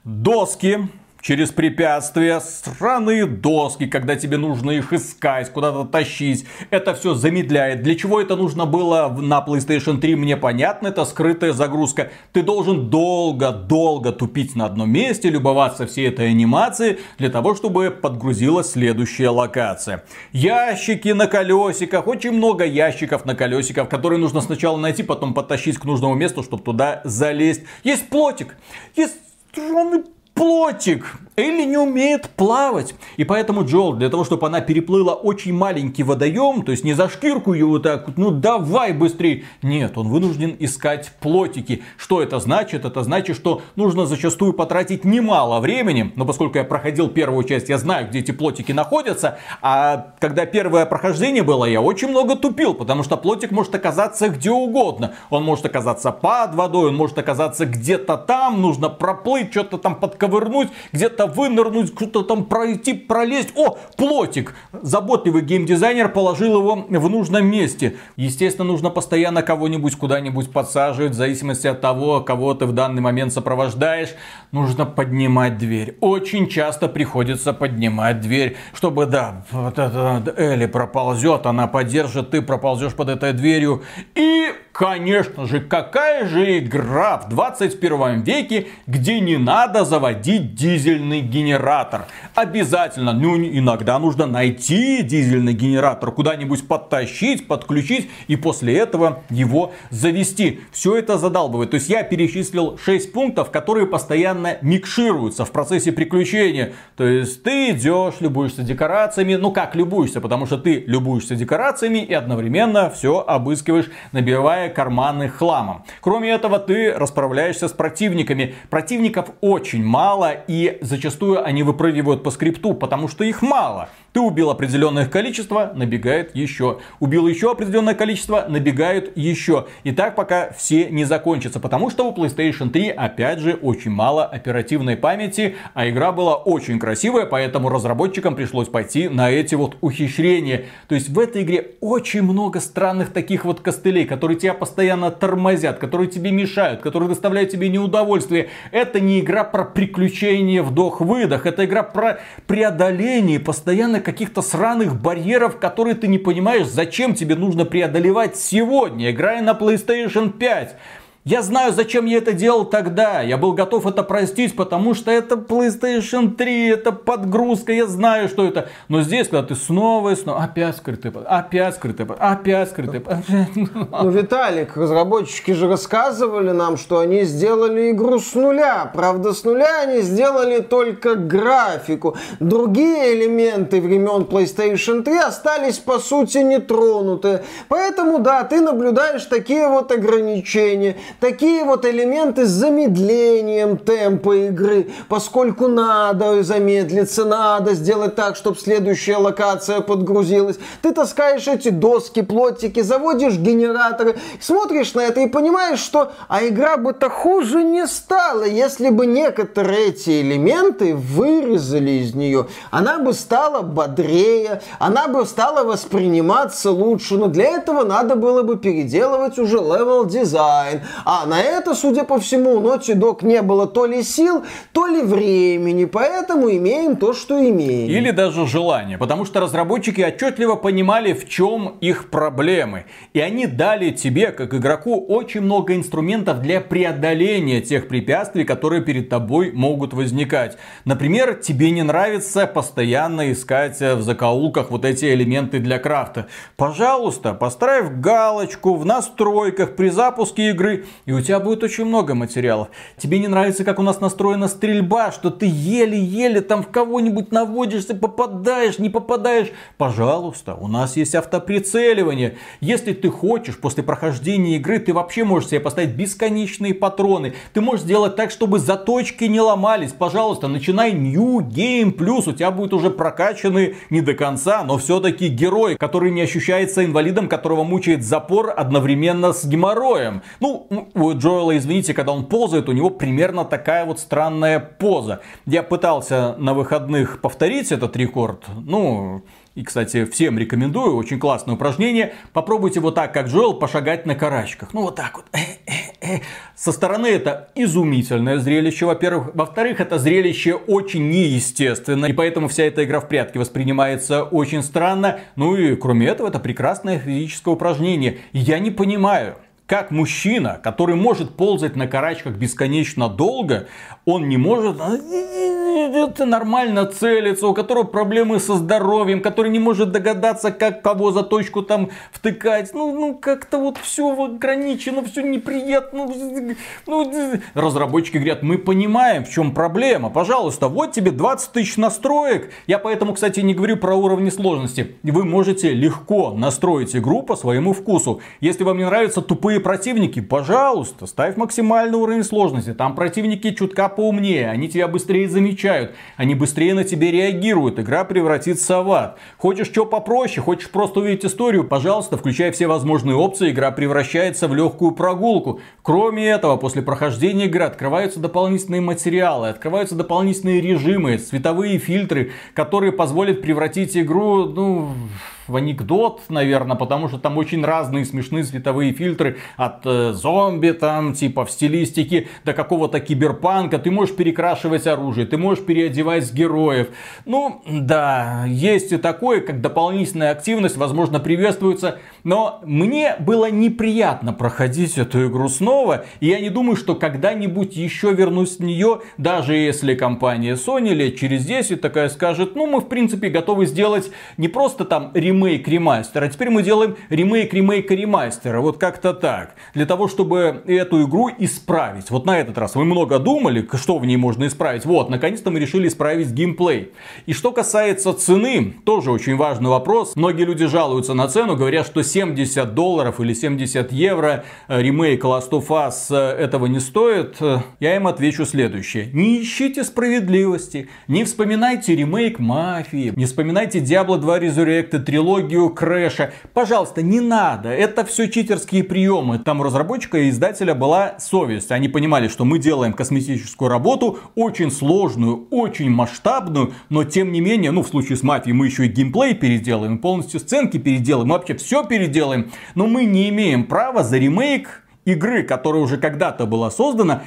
[0.05, 0.89] Доски,
[1.27, 6.47] через препятствия, странные доски, когда тебе нужно их искать, куда-то тащить.
[6.71, 7.83] Это все замедляет.
[7.83, 12.13] Для чего это нужно было на PlayStation 3, мне понятно, это скрытая загрузка.
[12.33, 18.71] Ты должен долго-долго тупить на одном месте, любоваться всей этой анимацией, для того, чтобы подгрузилась
[18.71, 20.05] следующая локация.
[20.31, 25.85] Ящики на колесиках, очень много ящиков на колесиках, которые нужно сначала найти, потом подтащить к
[25.87, 27.63] нужному месту, чтобы туда залезть.
[27.83, 28.57] Есть плотик,
[28.95, 29.17] есть
[29.51, 30.05] странный
[30.37, 31.19] плотик.
[31.39, 32.95] Элли не умеет плавать.
[33.19, 37.11] И поэтому Джоэл, для того, чтобы она переплыла очень маленький водоем, то есть не за
[37.11, 39.45] шкирку ее вот так, ну давай быстрее.
[39.61, 41.83] Нет, он вынужден искать плотики.
[41.99, 42.87] Что это значит?
[42.87, 46.11] Это значит, что нужно зачастую потратить немало времени.
[46.17, 49.39] Но поскольку я проходил первую часть, я знаю, где эти плотики находятся.
[49.61, 54.51] А когда первое прохождение было, я очень много тупил, потому что плотик может оказаться где
[54.51, 55.13] угодно.
[55.29, 60.69] Он может оказаться под водой, он может оказаться где-то там, нужно проплыть, что-то там подковырнуть,
[60.93, 63.53] где-то вынырнуть, что-то там пройти, пролезть.
[63.57, 64.55] О, плотик!
[64.73, 67.97] Заботливый геймдизайнер положил его в нужном месте.
[68.17, 73.33] Естественно, нужно постоянно кого-нибудь куда-нибудь подсаживать, в зависимости от того, кого ты в данный момент
[73.33, 74.11] сопровождаешь.
[74.53, 75.97] Нужно поднимать дверь.
[76.01, 82.95] Очень часто приходится поднимать дверь, чтобы, да, вот это Элли проползет, она поддержит, ты проползешь
[82.95, 83.83] под этой дверью.
[84.15, 91.21] И, конечно же, какая же игра в 21 веке, где не надо заводить заводить дизельный
[91.21, 92.07] генератор.
[92.35, 100.61] Обязательно, ну иногда нужно найти дизельный генератор, куда-нибудь подтащить, подключить и после этого его завести.
[100.73, 101.71] Все это задалбывает.
[101.71, 106.73] То есть я перечислил 6 пунктов, которые постоянно микшируются в процессе приключения.
[106.97, 112.15] То есть ты идешь, любуешься декорациями, ну как любуешься, потому что ты любуешься декорациями и
[112.15, 115.85] одновременно все обыскиваешь, набивая карманы хламом.
[116.01, 118.55] Кроме этого, ты расправляешься с противниками.
[118.71, 120.06] Противников очень мало
[120.47, 123.89] и зачастую они выпрыгивают по скрипту, потому что их мало.
[124.17, 126.79] Ты убил определенное количество, набегает еще.
[127.01, 129.67] Убил еще определенное количество, набегают еще.
[129.85, 131.61] И так пока все не закончатся.
[131.61, 135.57] Потому что у PlayStation 3 опять же очень мало оперативной памяти.
[135.75, 140.65] А игра была очень красивая, поэтому разработчикам пришлось пойти на эти вот ухищрения.
[140.89, 145.77] То есть в этой игре очень много странных таких вот костылей, которые тебя постоянно тормозят,
[145.77, 148.49] которые тебе мешают, которые доставляют тебе неудовольствие.
[148.71, 149.96] Это не игра про приключения
[150.63, 151.47] вдох-выдох.
[151.47, 157.65] Это игра про преодоление постоянно каких-то сраных барьеров, которые ты не понимаешь, зачем тебе нужно
[157.65, 160.77] преодолевать сегодня, играя на PlayStation 5.
[161.27, 163.21] Я знаю, зачем я это делал тогда.
[163.21, 168.45] Я был готов это простить, потому что это PlayStation 3, это подгрузка, я знаю, что
[168.45, 168.69] это.
[168.87, 173.03] Но здесь, когда ты снова и снова, опять скрытый опять скрытый опять скрытый.
[173.91, 178.89] Ну, Виталик, разработчики же рассказывали нам, что они сделали игру с нуля.
[178.95, 182.17] Правда, с нуля они сделали только графику.
[182.39, 187.43] Другие элементы времен PlayStation 3 остались, по сути, нетронуты.
[187.67, 195.69] Поэтому, да, ты наблюдаешь такие вот ограничения такие вот элементы с замедлением темпа игры, поскольку
[195.69, 200.59] надо замедлиться, надо сделать так, чтобы следующая локация подгрузилась.
[200.83, 206.77] Ты таскаешь эти доски, плотики, заводишь генераторы, смотришь на это и понимаешь, что а игра
[206.77, 212.47] бы-то хуже не стала, если бы некоторые эти элементы вырезали из нее.
[212.71, 218.57] Она бы стала бодрее, она бы стала восприниматься лучше, но для этого надо было бы
[218.57, 223.69] переделывать уже level design, а на это, судя по всему, у Naughty Dog не было
[223.69, 227.89] то ли сил, то ли времени, поэтому имеем то, что имеем.
[227.89, 232.87] Или даже желание, потому что разработчики отчетливо понимали, в чем их проблемы.
[233.13, 239.09] И они дали тебе, как игроку, очень много инструментов для преодоления тех препятствий, которые перед
[239.09, 240.59] тобой могут возникать.
[240.85, 246.27] Например, тебе не нравится постоянно искать в закоулках вот эти элементы для крафта.
[246.57, 252.69] Пожалуйста, поставь галочку в настройках при запуске игры и у тебя будет очень много материалов.
[252.97, 257.95] Тебе не нравится, как у нас настроена стрельба, что ты еле-еле там в кого-нибудь наводишься,
[257.95, 259.49] попадаешь, не попадаешь.
[259.77, 262.39] Пожалуйста, у нас есть автоприцеливание.
[262.61, 267.35] Если ты хочешь, после прохождения игры, ты вообще можешь себе поставить бесконечные патроны.
[267.53, 269.93] Ты можешь сделать так, чтобы заточки не ломались.
[269.93, 272.29] Пожалуйста, начинай New Game Plus.
[272.29, 277.29] У тебя будет уже прокачанный не до конца, но все-таки герой, который не ощущается инвалидом,
[277.29, 280.23] которого мучает запор одновременно с геморроем.
[280.41, 285.21] Ну, у Джоэла, извините, когда он ползает, у него примерно такая вот странная поза.
[285.45, 288.45] Я пытался на выходных повторить этот рекорд.
[288.49, 289.23] Ну,
[289.57, 292.13] и, кстати, всем рекомендую, очень классное упражнение.
[292.35, 294.75] Попробуйте вот так, как Джоэл, пошагать на карачках.
[294.75, 295.25] Ну, вот так вот.
[296.55, 299.31] Со стороны это изумительное зрелище, во-первых.
[299.35, 302.05] Во-вторых, это зрелище очень неестественно.
[302.05, 305.21] И поэтому вся эта игра в прятки воспринимается очень странно.
[305.37, 308.19] Ну и, кроме этого, это прекрасное физическое упражнение.
[308.35, 313.67] Я не понимаю, как мужчина, который может ползать на карачках бесконечно долго,
[314.05, 314.79] он не может
[315.81, 321.23] это нормально целиться, у которого проблемы со здоровьем, который не может догадаться, как кого за
[321.23, 322.71] точку там втыкать.
[322.75, 326.09] Ну, ну как-то вот все ограничено, все неприятно.
[326.87, 327.13] Ну,
[327.55, 330.11] разработчики говорят, мы понимаем, в чем проблема.
[330.11, 332.51] Пожалуйста, вот тебе 20 тысяч настроек.
[332.67, 334.97] Я поэтому, кстати, не говорю про уровни сложности.
[335.03, 338.21] Вы можете легко настроить игру по своему вкусу.
[338.41, 342.73] Если вам не нравятся тупые противники, пожалуйста, ставь максимальный уровень сложности.
[342.75, 345.66] Там противники чутка поумнее, они тебя быстрее замечают,
[346.17, 349.19] они быстрее на тебе реагируют, игра превратится в ад.
[349.39, 354.55] Хочешь что попроще, хочешь просто увидеть историю, пожалуйста, включай все возможные опции, игра превращается в
[354.55, 355.61] легкую прогулку.
[355.83, 363.43] Кроме этого, после прохождения игры открываются дополнительные материалы, открываются дополнительные режимы, световые фильтры, которые позволят
[363.43, 364.93] превратить игру, ну,
[365.49, 371.13] в анекдот, наверное, потому что там очень разные смешные световые фильтры от э, зомби там,
[371.13, 373.79] типа в стилистике, до какого-то киберпанка.
[373.79, 376.89] Ты можешь перекрашивать оружие, ты можешь переодевать героев.
[377.25, 381.99] Ну, да, есть и такое, как дополнительная активность, возможно, приветствуется.
[382.25, 386.05] Но мне было неприятно проходить эту игру снова.
[386.21, 391.17] И я не думаю, что когда-нибудь еще вернусь в нее, даже если компания Sony лет
[391.17, 396.25] через 10 такая скажет, ну, мы, в принципе, готовы сделать не просто там ремейк ремастер,
[396.25, 398.61] а теперь мы делаем ремейк ремейка ремастера.
[398.61, 399.55] Вот как-то так.
[399.75, 402.11] Для того, чтобы эту игру исправить.
[402.11, 404.85] Вот на этот раз вы много думали, что в ней можно исправить.
[404.85, 406.93] Вот, наконец-то мы решили исправить геймплей.
[407.27, 410.17] И что касается цены, тоже очень важный вопрос.
[410.17, 415.51] Многие люди жалуются на цену, говорят, что 70 долларов или 70 евро э, ремейк Last
[415.51, 417.37] of Us э, этого не стоит.
[417.41, 419.11] Э, я им отвечу следующее.
[419.13, 426.33] Не ищите справедливости, не вспоминайте ремейк Мафии, не вспоминайте Diablo 2 Resurrected, трилогию Крэша.
[426.55, 429.41] Пожалуйста, не надо, это все читерские приемы.
[429.41, 431.73] Там у разработчика и издателя была совесть.
[431.73, 437.73] Они понимали, что мы делаем косметическую работу, очень сложную, очень масштабную, но тем не менее,
[437.73, 441.83] ну в случае с Мафией мы еще и геймплей переделаем, полностью сценки переделаем, вообще все
[441.83, 442.53] переделаем.
[442.77, 447.25] Но мы не имеем права за ремейк игры, которая уже когда-то была создана,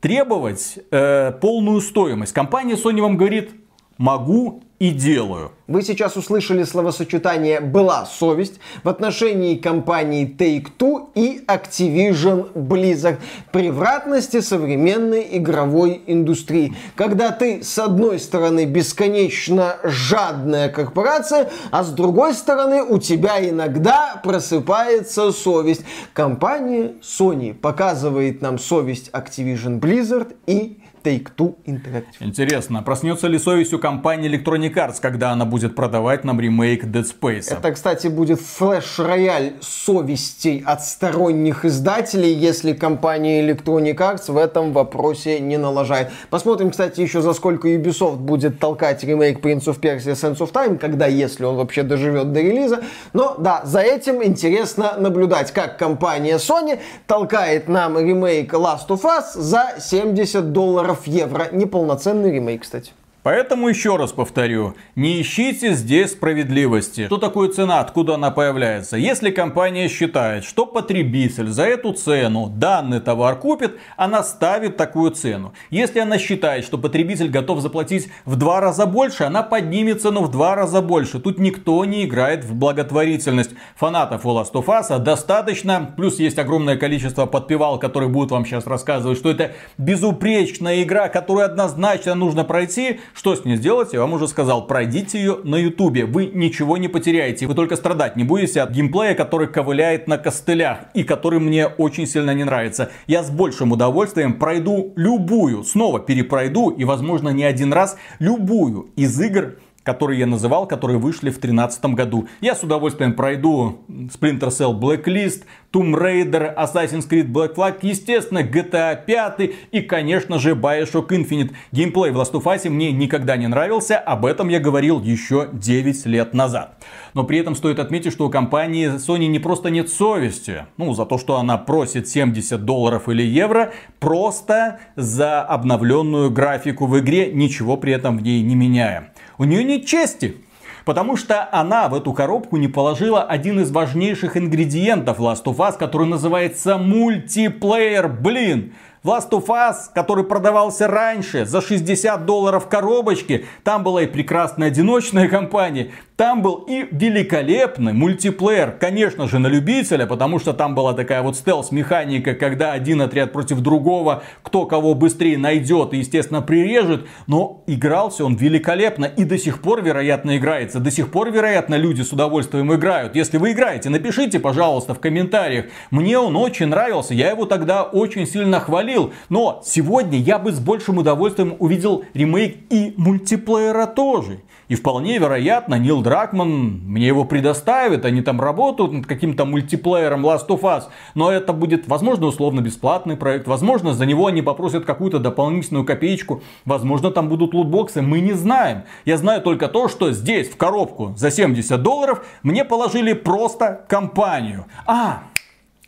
[0.00, 2.34] требовать э, полную стоимость.
[2.34, 3.52] Компания Sony вам говорит,
[3.96, 5.52] могу и делаю.
[5.66, 13.18] Вы сейчас услышали словосочетание «была совесть» в отношении компаний Take-Two и Activision Blizzard.
[13.52, 16.74] Превратности современной игровой индустрии.
[16.94, 24.20] Когда ты, с одной стороны, бесконечно жадная корпорация, а с другой стороны, у тебя иногда
[24.22, 25.82] просыпается совесть.
[26.14, 30.78] Компания Sony показывает нам совесть Activision Blizzard и
[31.08, 32.20] Take-Two Interactive.
[32.20, 37.04] Интересно, проснется ли совесть у компании Electronic Arts, когда она будет продавать нам ремейк Dead
[37.04, 37.50] Space?
[37.50, 45.40] Это, кстати, будет флеш-рояль совестей от сторонних издателей, если компания Electronic Arts в этом вопросе
[45.40, 46.10] не налажает.
[46.28, 50.76] Посмотрим, кстати, еще за сколько Ubisoft будет толкать ремейк Prince of Persia Sense of Time,
[50.76, 52.80] когда, если он вообще доживет до релиза.
[53.14, 59.32] Но да, за этим интересно наблюдать, как компания Sony толкает нам ремейк Last of Us
[59.34, 61.48] за 70 долларов миллионов евро.
[61.52, 62.92] Неполноценный ремейк, кстати.
[63.24, 67.06] Поэтому еще раз повторю, не ищите здесь справедливости.
[67.06, 68.96] Что такое цена, откуда она появляется?
[68.96, 75.52] Если компания считает, что потребитель за эту цену данный товар купит, она ставит такую цену.
[75.70, 80.30] Если она считает, что потребитель готов заплатить в два раза больше, она поднимет цену в
[80.30, 81.18] два раза больше.
[81.18, 83.50] Тут никто не играет в благотворительность.
[83.76, 85.92] Фанатов у Last of Us достаточно.
[85.96, 91.44] Плюс есть огромное количество подпевал, которые будут вам сейчас рассказывать, что это безупречная игра, которую
[91.44, 94.66] однозначно нужно пройти что с ней сделать, я вам уже сказал.
[94.66, 96.04] Пройдите ее на ютубе.
[96.04, 97.46] Вы ничего не потеряете.
[97.46, 100.78] Вы только страдать не будете от геймплея, который ковыляет на костылях.
[100.94, 102.90] И который мне очень сильно не нравится.
[103.06, 109.20] Я с большим удовольствием пройду любую, снова перепройду и возможно не один раз, любую из
[109.20, 109.56] игр,
[109.88, 112.28] которые я называл, которые вышли в 2013 году.
[112.42, 119.02] Я с удовольствием пройду Splinter Cell Blacklist, Tomb Raider, Assassin's Creed Black Flag, естественно, GTA
[119.02, 121.52] 5 и, конечно же, Bioshock Infinite.
[121.72, 126.04] Геймплей в Last of Us мне никогда не нравился, об этом я говорил еще 9
[126.04, 126.76] лет назад.
[127.14, 131.06] Но при этом стоит отметить, что у компании Sony не просто нет совести, ну, за
[131.06, 137.78] то, что она просит 70 долларов или евро, просто за обновленную графику в игре, ничего
[137.78, 139.12] при этом в ней не меняя.
[139.38, 140.36] У нее нет чести.
[140.84, 145.76] Потому что она в эту коробку не положила один из важнейших ингредиентов Last of Us,
[145.76, 148.08] который называется мультиплеер.
[148.08, 148.72] Блин,
[149.04, 154.68] Last of Us, который продавался раньше за 60 долларов в коробочке, там была и прекрасная
[154.68, 160.92] одиночная компания, там был и великолепный мультиплеер, конечно же, на любителя, потому что там была
[160.92, 167.06] такая вот стелс-механика, когда один отряд против другого, кто кого быстрее найдет и, естественно, прирежет.
[167.28, 170.80] Но игрался он великолепно и до сих пор, вероятно, играется.
[170.80, 173.14] До сих пор, вероятно, люди с удовольствием играют.
[173.14, 175.66] Если вы играете, напишите, пожалуйста, в комментариях.
[175.92, 178.87] Мне он очень нравился, я его тогда очень сильно хвалил.
[179.28, 184.40] Но сегодня я бы с большим удовольствием увидел ремейк и мультиплеера тоже.
[184.68, 190.48] И вполне вероятно, Нил Дракман мне его предоставит, они там работают над каким-то мультиплеером Last
[190.48, 190.84] of Us.
[191.14, 196.42] Но это будет, возможно, условно бесплатный проект, возможно, за него они попросят какую-то дополнительную копеечку,
[196.66, 198.82] возможно, там будут лутбоксы, мы не знаем.
[199.06, 204.66] Я знаю только то, что здесь, в коробку за 70 долларов, мне положили просто компанию.
[204.86, 205.22] А,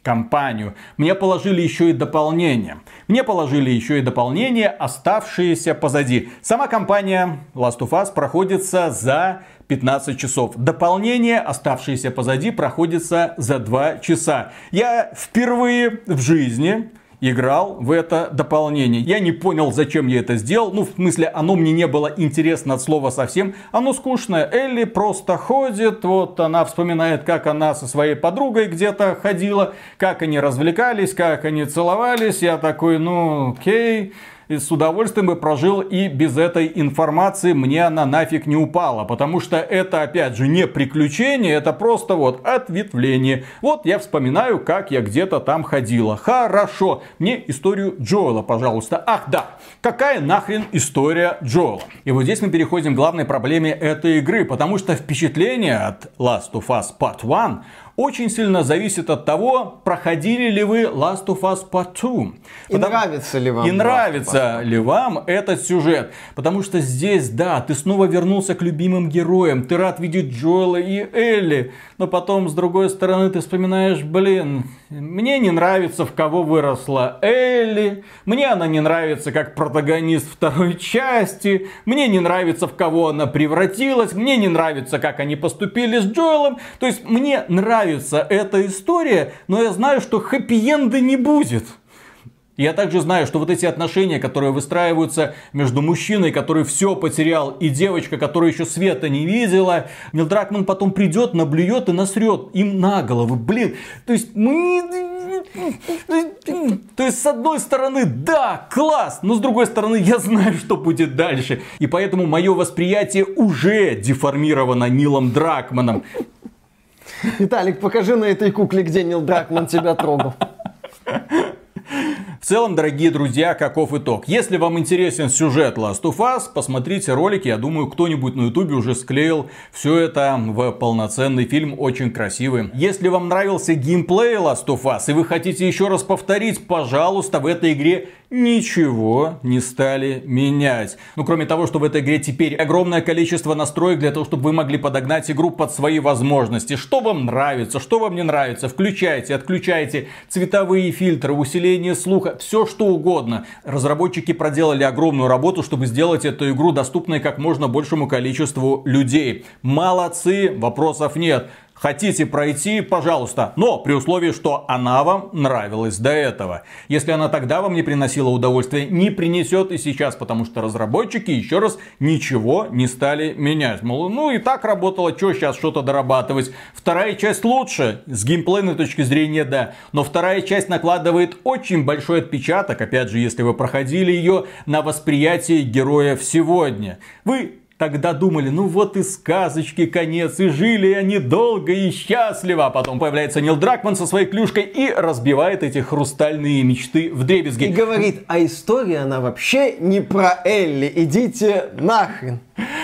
[0.02, 0.74] компанию.
[0.96, 2.80] Мне положили еще и дополнение.
[3.08, 6.30] Мне положили еще и дополнение, оставшиеся позади.
[6.42, 10.56] Сама компания Last of Us проходится за 15 часов.
[10.56, 14.52] Дополнение, оставшееся позади, проходится за 2 часа.
[14.70, 19.00] Я впервые в жизни играл в это дополнение.
[19.00, 20.72] Я не понял, зачем я это сделал.
[20.72, 23.54] Ну, в смысле, оно мне не было интересно от слова совсем.
[23.72, 24.48] Оно скучное.
[24.50, 30.40] Элли просто ходит, вот она вспоминает, как она со своей подругой где-то ходила, как они
[30.40, 32.42] развлекались, как они целовались.
[32.42, 34.12] Я такой, ну, окей
[34.58, 39.56] с удовольствием бы прожил и без этой информации, мне она нафиг не упала, потому что
[39.56, 43.44] это опять же не приключение, это просто вот ответвление.
[43.62, 46.16] Вот я вспоминаю, как я где-то там ходила.
[46.16, 49.02] Хорошо, мне историю Джоэла, пожалуйста.
[49.06, 51.82] Ах да, какая нахрен история Джоэла?
[52.04, 56.52] И вот здесь мы переходим к главной проблеме этой игры, потому что впечатление от Last
[56.54, 57.62] of Us Part 1
[58.00, 62.32] очень сильно зависит от того, проходили ли вы Last of Us Part 2.
[62.68, 62.94] И Потому...
[62.94, 63.68] нравится ли вам.
[63.68, 66.14] И нравится ли вам этот сюжет.
[66.34, 69.64] Потому что здесь, да, ты снова вернулся к любимым героям.
[69.64, 71.72] Ты рад видеть Джоэла и Элли.
[71.98, 78.02] Но потом, с другой стороны, ты вспоминаешь, блин, мне не нравится, в кого выросла Элли.
[78.24, 81.68] Мне она не нравится как протагонист второй части.
[81.84, 84.14] Мне не нравится, в кого она превратилась.
[84.14, 86.58] Мне не нравится, как они поступили с Джоэлом.
[86.78, 91.64] То есть, мне нравится нравится эта история, но я знаю, что хэппи-энда не будет.
[92.56, 97.70] Я также знаю, что вот эти отношения, которые выстраиваются между мужчиной, который все потерял, и
[97.70, 103.02] девочка, которая еще света не видела, Нил Дракман потом придет, наблюет и насрет им на
[103.02, 103.34] голову.
[103.34, 104.82] Блин, то есть мы...
[106.96, 111.16] То есть, с одной стороны, да, класс, но с другой стороны, я знаю, что будет
[111.16, 111.62] дальше.
[111.78, 116.02] И поэтому мое восприятие уже деформировано Нилом Дракманом.
[117.38, 120.34] Виталик, покажи на этой кукле, где Нил Дракман тебя трогал.
[122.40, 124.26] В целом, дорогие друзья, каков итог?
[124.26, 127.48] Если вам интересен сюжет Last of Us, посмотрите ролики.
[127.48, 132.70] Я думаю, кто-нибудь на ютубе уже склеил все это в полноценный фильм, очень красивый.
[132.72, 137.46] Если вам нравился геймплей Last of Us и вы хотите еще раз повторить, пожалуйста, в
[137.46, 140.96] этой игре ничего не стали менять.
[141.16, 144.52] Ну, кроме того, что в этой игре теперь огромное количество настроек для того, чтобы вы
[144.52, 146.76] могли подогнать игру под свои возможности.
[146.76, 152.86] Что вам нравится, что вам не нравится, включайте, отключайте цветовые фильтры, усиление слуха, все что
[152.86, 153.46] угодно.
[153.64, 159.44] Разработчики проделали огромную работу, чтобы сделать эту игру доступной как можно большему количеству людей.
[159.62, 161.50] Молодцы, вопросов нет.
[161.80, 166.62] Хотите пройти, пожалуйста, но при условии, что она вам нравилась до этого.
[166.88, 171.58] Если она тогда вам не приносила удовольствия, не принесет и сейчас, потому что разработчики еще
[171.58, 173.82] раз ничего не стали менять.
[173.82, 176.52] Мол, ну и так работало, что сейчас что-то дорабатывать.
[176.74, 179.72] Вторая часть лучше, с геймплейной точки зрения, да.
[179.92, 185.62] Но вторая часть накладывает очень большой отпечаток, опять же, если вы проходили ее, на восприятие
[185.62, 186.98] героев сегодня.
[187.24, 192.66] Вы Тогда думали, ну вот и сказочки конец, и жили они долго и счастливо.
[192.66, 197.64] А потом появляется Нил Дракман со своей клюшкой и разбивает эти хрустальные мечты в дребезги.
[197.64, 202.40] И говорит, а история она вообще не про Элли, идите нахрен.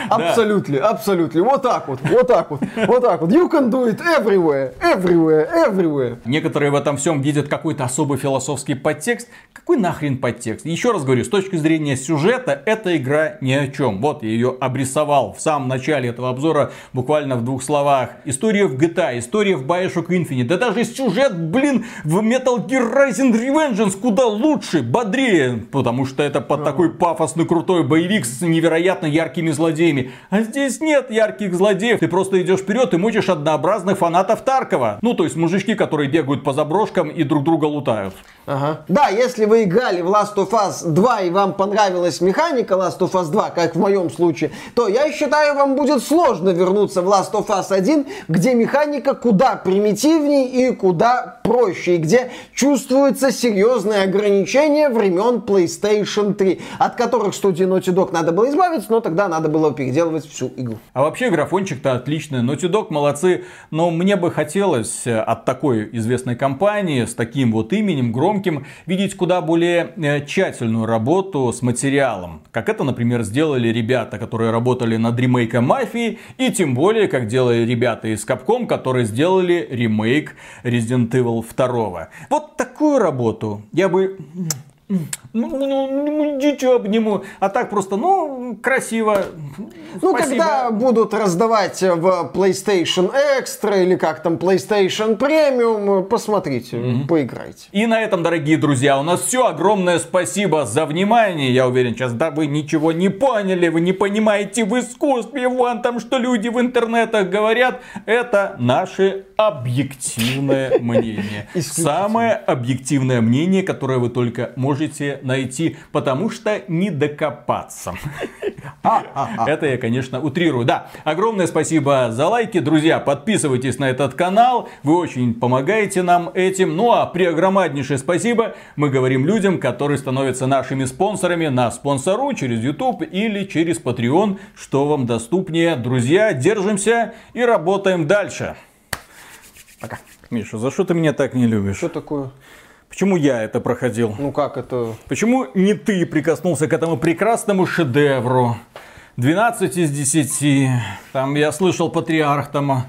[0.08, 1.42] Абсолютно, абсолютно.
[1.42, 3.30] Вот так вот, вот так вот, вот так вот.
[3.30, 6.18] You can do it everywhere, everywhere, everywhere.
[6.24, 9.28] Некоторые в этом всем видят какой-то особый философский подтекст.
[9.52, 10.66] Какой нахрен подтекст?
[10.66, 14.00] Еще раз говорю, с точки зрения сюжета, эта игра ни о чем.
[14.00, 18.10] Вот я ее обрисовал в самом начале этого обзора, буквально в двух словах.
[18.24, 20.44] История в GTA, история в Bioshock Infinite.
[20.44, 25.64] Да даже сюжет, блин, в Metal Gear Rising Revengeance куда лучше, бодрее.
[25.70, 30.12] Потому что это под такой пафосный крутой боевик с невероятно яркими злодеями злодеями.
[30.30, 32.00] А здесь нет ярких злодеев.
[32.00, 34.98] Ты просто идешь вперед и мучишь однообразных фанатов Таркова.
[35.02, 38.14] Ну, то есть мужички, которые бегают по заброшкам и друг друга лутают.
[38.46, 38.82] Ага.
[38.86, 43.10] Да, если вы играли в Last of Us 2 и вам понравилась механика Last of
[43.12, 47.32] Us 2, как в моем случае, то я считаю, вам будет сложно вернуться в Last
[47.32, 54.90] of Us 1, где механика куда примитивнее и куда проще, и где чувствуется серьезное ограничение
[54.90, 59.55] времен PlayStation 3, от которых студии Naughty Dog надо было избавиться, но тогда надо было
[59.72, 60.78] переделывать всю игру.
[60.92, 66.36] А вообще графончик-то отличный, Naughty Dog молодцы, но мне бы хотелось э, от такой известной
[66.36, 72.42] компании с таким вот именем, громким, громким, видеть куда более э, тщательную работу с материалом.
[72.50, 77.64] Как это, например, сделали ребята, которые работали над ремейком Мафии, и тем более, как делали
[77.64, 80.34] ребята из Capcom, которые сделали ремейк
[80.64, 82.08] Resident Evil 2.
[82.30, 84.18] Вот такую работу я бы
[84.88, 87.24] ну, ну, ну, дитё обниму.
[87.40, 89.24] А так просто, ну, красиво.
[90.00, 90.20] Ну, Спасибо.
[90.20, 97.66] когда будут раздавать в PlayStation Extra или как там PlayStation Premium, посмотрите, поиграйте.
[97.72, 99.46] И на этом, дорогие друзья, у нас все.
[99.46, 101.52] Огромное спасибо за внимание.
[101.52, 105.98] Я уверен, сейчас, да, вы ничего не поняли, вы не понимаете в искусстве, вон там,
[105.98, 107.80] что люди в интернетах говорят.
[108.04, 111.48] Это наше объективное мнение.
[111.60, 114.75] Самое объективное мнение, которое вы только можете
[115.22, 117.94] найти, потому что не докопаться.
[119.46, 120.64] Это я, конечно, утрирую.
[120.64, 122.60] Да, огромное спасибо за лайки.
[122.60, 124.68] Друзья, подписывайтесь на этот канал.
[124.82, 126.76] Вы очень помогаете нам этим.
[126.76, 133.02] Ну а преогромаднейшее спасибо мы говорим людям, которые становятся нашими спонсорами на спонсору через YouTube
[133.02, 135.76] или через Patreon, что вам доступнее.
[135.76, 138.56] Друзья, держимся и работаем дальше.
[139.80, 139.98] Пока.
[140.30, 141.76] Миша, за что ты меня так не любишь?
[141.76, 142.30] Что такое?
[142.88, 144.14] Почему я это проходил?
[144.18, 144.94] Ну как это?
[145.08, 148.56] Почему не ты прикоснулся к этому прекрасному шедевру?
[149.16, 150.68] 12 из 10.
[151.12, 152.86] Там я слышал, патриарх там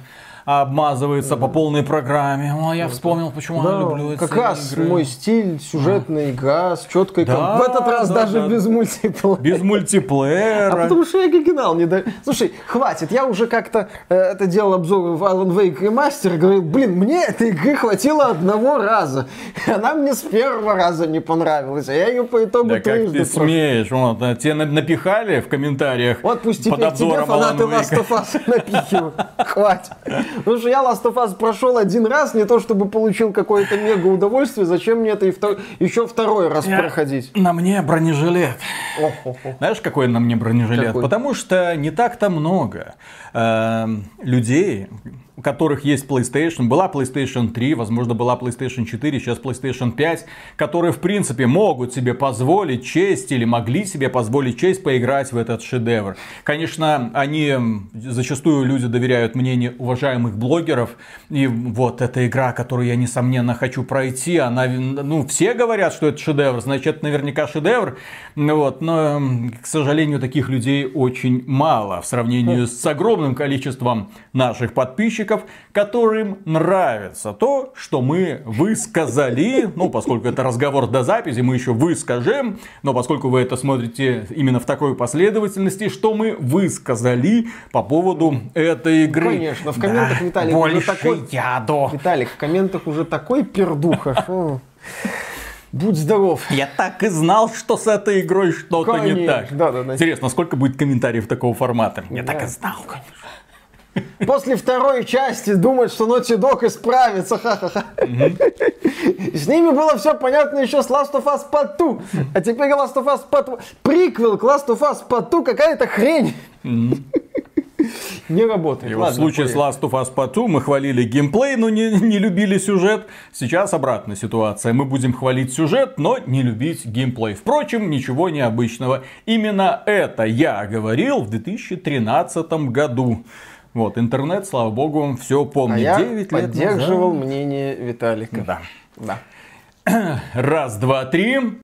[0.47, 2.53] обмазывается по полной программе.
[2.57, 4.85] О, я вспомнил, почему я люблю эти как раз игры.
[4.85, 8.47] мой стиль, сюжетная игра с четкой Да, ком- В этот раз да, даже да.
[8.47, 9.41] без мультиплеера.
[9.41, 10.71] Без мультиплеера.
[10.71, 12.05] А потому что я оригинал не даю.
[12.23, 16.61] Слушай, хватит, я уже как-то э, это делал обзор в Alan Wake Remaster, и говорил,
[16.61, 19.27] блин, мне этой игры хватило одного раза.
[19.67, 23.19] Она мне с первого раза не понравилась, а я ее по итогу Да как трижды
[23.19, 23.43] ты прошел.
[23.43, 23.91] смеешь?
[23.91, 28.07] Вот, а тебе на- напихали в комментариях Вот пусть под теперь тебе фанаты Last of
[28.11, 29.13] Us напихивают.
[29.45, 29.91] Хватит.
[30.37, 34.07] Потому что я Last of Us прошел один раз, не то чтобы получил какое-то мега
[34.07, 37.31] удовольствие, зачем мне это и втор- еще второй раз Я- проходить?
[37.35, 38.57] На мне бронежилет.
[39.01, 39.53] Ох-ох-ох.
[39.57, 40.87] Знаешь, какой на мне бронежилет?
[40.87, 41.01] Какой?
[41.03, 42.95] Потому что не так-то много
[43.33, 43.87] э,
[44.21, 44.87] людей,
[45.37, 50.25] у которых есть PlayStation, была PlayStation 3, возможно, была PlayStation 4, сейчас PlayStation 5,
[50.55, 55.61] которые, в принципе, могут себе позволить честь или могли себе позволить честь поиграть в этот
[55.61, 56.17] шедевр.
[56.43, 57.53] Конечно, они,
[57.93, 60.97] зачастую люди доверяют мнению уважаемых блогеров,
[61.29, 66.17] и вот эта игра, которую я, несомненно, хочу пройти, она, ну, все говорят, что это
[66.17, 67.99] шедевр, значит, это наверняка шедевр,
[68.35, 69.21] вот, но,
[69.61, 75.26] к сожалению, таких людей очень мало в сравнении с огромным количеством наших подписчиков,
[75.71, 82.59] которым нравится то, что мы высказали, ну, поскольку это разговор до записи, мы еще выскажем,
[82.83, 89.05] но поскольку вы это смотрите именно в такой последовательности, что мы высказали по поводу этой
[89.05, 89.29] игры.
[89.29, 91.89] Конечно, в комментах, Да, Виталий, уже больше такой- яду.
[91.93, 94.59] Виталик, в комментах уже такой пердуха.
[95.73, 96.41] Будь здоров.
[96.49, 99.55] Я так и знал, что с этой игрой что-то не так.
[99.55, 99.95] да-да-да.
[99.95, 102.05] Интересно, сколько будет комментариев такого формата?
[102.09, 102.33] Я Да.
[102.33, 103.11] так и знал, конечно.
[104.25, 107.85] После второй части думать, что Naughty Dog исправится, ха-ха-ха.
[109.33, 111.97] С ними было все понятно еще с Last of Us Part 2.
[112.33, 113.57] А теперь Last of Us Part 2.
[113.83, 116.33] Приквел к Last of Us Part 2 какая-то хрень.
[118.29, 118.91] Не работает.
[118.91, 119.73] И вот в Ладно, случае с поехали.
[119.73, 123.07] Last of Us Part 2 мы хвалили геймплей, но не, не любили сюжет.
[123.31, 124.73] Сейчас обратная ситуация.
[124.73, 127.35] Мы будем хвалить сюжет, но не любить геймплей.
[127.35, 129.03] Впрочем, ничего необычного.
[129.25, 133.23] Именно это я говорил в 2013 году.
[133.77, 135.81] Вот, интернет, слава богу, все А помнит.
[135.81, 136.49] я 9 лет назад.
[136.51, 138.41] поддерживал мнение Виталика.
[138.41, 139.19] Да.
[139.85, 140.19] Да.
[140.33, 141.37] Раз, два, три.